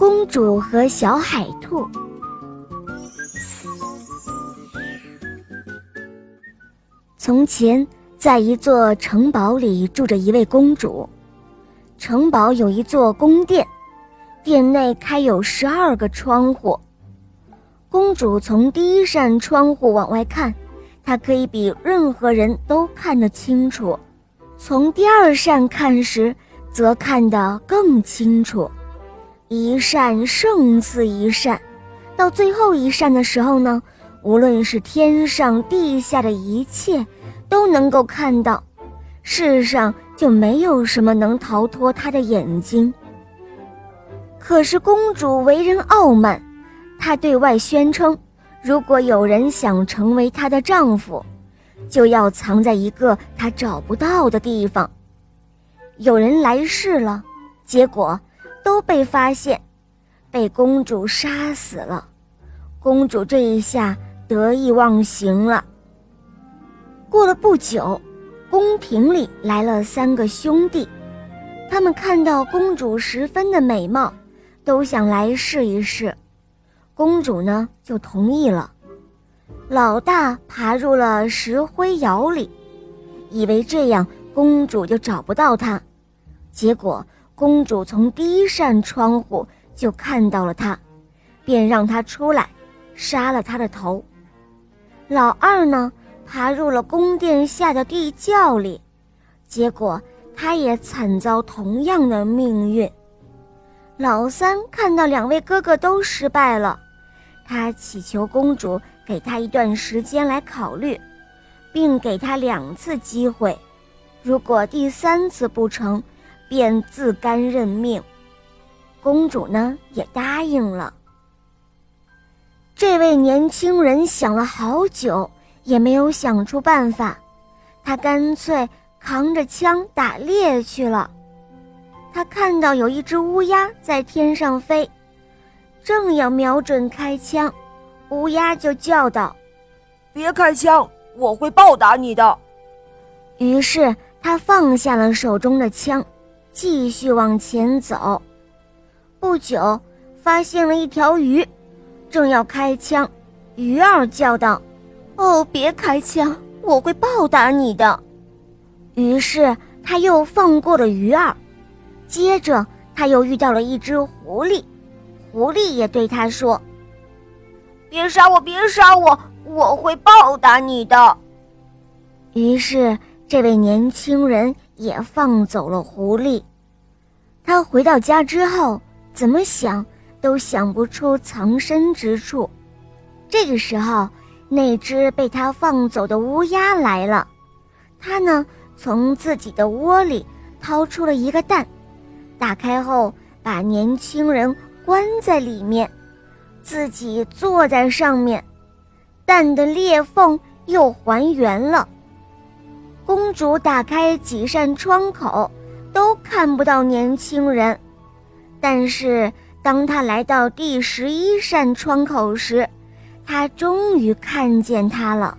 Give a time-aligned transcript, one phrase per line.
[0.00, 1.86] 公主和小海兔。
[7.18, 11.06] 从前，在一座城堡里住着一位公主。
[11.98, 13.66] 城堡有一座宫殿，
[14.42, 16.80] 殿内开有十二个窗户。
[17.90, 20.54] 公主从第一扇窗户往外看，
[21.04, 23.98] 她可以比任何人都看得清楚；
[24.56, 26.34] 从第二扇看时，
[26.72, 28.70] 则看得更清楚。
[29.52, 31.60] 一扇胜似一扇，
[32.14, 33.82] 到最后一扇的时候呢，
[34.22, 37.04] 无论是天上地下的一切，
[37.48, 38.62] 都能够看到。
[39.24, 42.94] 世上就没有什么能逃脱他的眼睛。
[44.38, 46.40] 可是公主为人傲慢，
[46.96, 48.16] 她对外宣称，
[48.62, 51.26] 如果有人想成为她的丈夫，
[51.88, 54.88] 就要藏在一个她找不到的地方。
[55.96, 57.24] 有人来试了，
[57.66, 58.16] 结果。
[58.62, 59.60] 都被发现，
[60.30, 62.06] 被公主杀死了。
[62.78, 65.64] 公主这一下得意忘形了。
[67.08, 68.00] 过了不久，
[68.48, 70.88] 宫廷里来了三个兄弟，
[71.70, 74.12] 他们看到公主十分的美貌，
[74.64, 76.16] 都想来试一试。
[76.94, 78.70] 公主呢，就同意了。
[79.68, 82.50] 老大爬入了石灰窑里，
[83.30, 85.80] 以为这样公主就找不到他，
[86.52, 87.04] 结果。
[87.40, 90.78] 公主从第一扇窗户就看到了他，
[91.42, 92.46] 便让他出来，
[92.94, 94.04] 杀了他的头。
[95.08, 95.90] 老二呢，
[96.26, 98.78] 爬入了宫殿下的地窖里，
[99.48, 99.98] 结果
[100.36, 102.86] 他也惨遭同样的命运。
[103.96, 106.78] 老三看到两位哥哥都失败了，
[107.46, 111.00] 他祈求公主给他一段时间来考虑，
[111.72, 113.58] 并给他两次机会，
[114.22, 116.02] 如果第三次不成。
[116.50, 118.02] 便自甘认命，
[119.00, 120.92] 公主呢也答应了。
[122.74, 125.30] 这位年轻人想了好久，
[125.62, 127.16] 也没有想出办法，
[127.84, 128.68] 他干脆
[128.98, 131.08] 扛着枪打猎去了。
[132.12, 134.90] 他看到有一只乌鸦在天上飞，
[135.84, 137.52] 正要瞄准开枪，
[138.08, 139.36] 乌鸦就叫道
[140.12, 142.36] ：“别开枪，我会报答你的。”
[143.38, 146.04] 于是他放下了手中的枪。
[146.52, 148.20] 继续往前走，
[149.18, 149.80] 不久
[150.20, 151.46] 发现了一条鱼，
[152.10, 153.08] 正要开枪，
[153.54, 154.60] 鱼儿叫道
[155.16, 157.98] ：“哦，别开枪，我会报答你的。”
[158.94, 161.34] 于是他又放过了鱼儿。
[162.08, 164.62] 接着他又遇到了一只狐狸，
[165.30, 166.60] 狐狸也对他说
[167.88, 171.16] ：“别杀我，别杀我，我会报答你的。”
[172.34, 174.54] 于是这位年轻人。
[174.80, 176.42] 也放走了狐狸。
[177.44, 178.80] 他回到家之后，
[179.12, 179.84] 怎么想
[180.22, 182.48] 都想不出藏身之处。
[183.28, 184.08] 这个时候，
[184.48, 187.28] 那只被他放走的乌鸦来了。
[187.98, 190.24] 他呢，从自己的窝里
[190.60, 191.66] 掏出了一个蛋，
[192.38, 195.90] 打开后把年轻人关在里面，
[196.62, 198.42] 自己坐在上面，
[199.26, 201.86] 蛋的裂缝又还原了。
[203.32, 205.50] 主打开几扇窗口，
[205.92, 207.78] 都看不到年轻人。
[208.60, 209.32] 但是，
[209.62, 212.68] 当他来到第十一扇窗口时，
[213.26, 215.36] 他终于看见他了。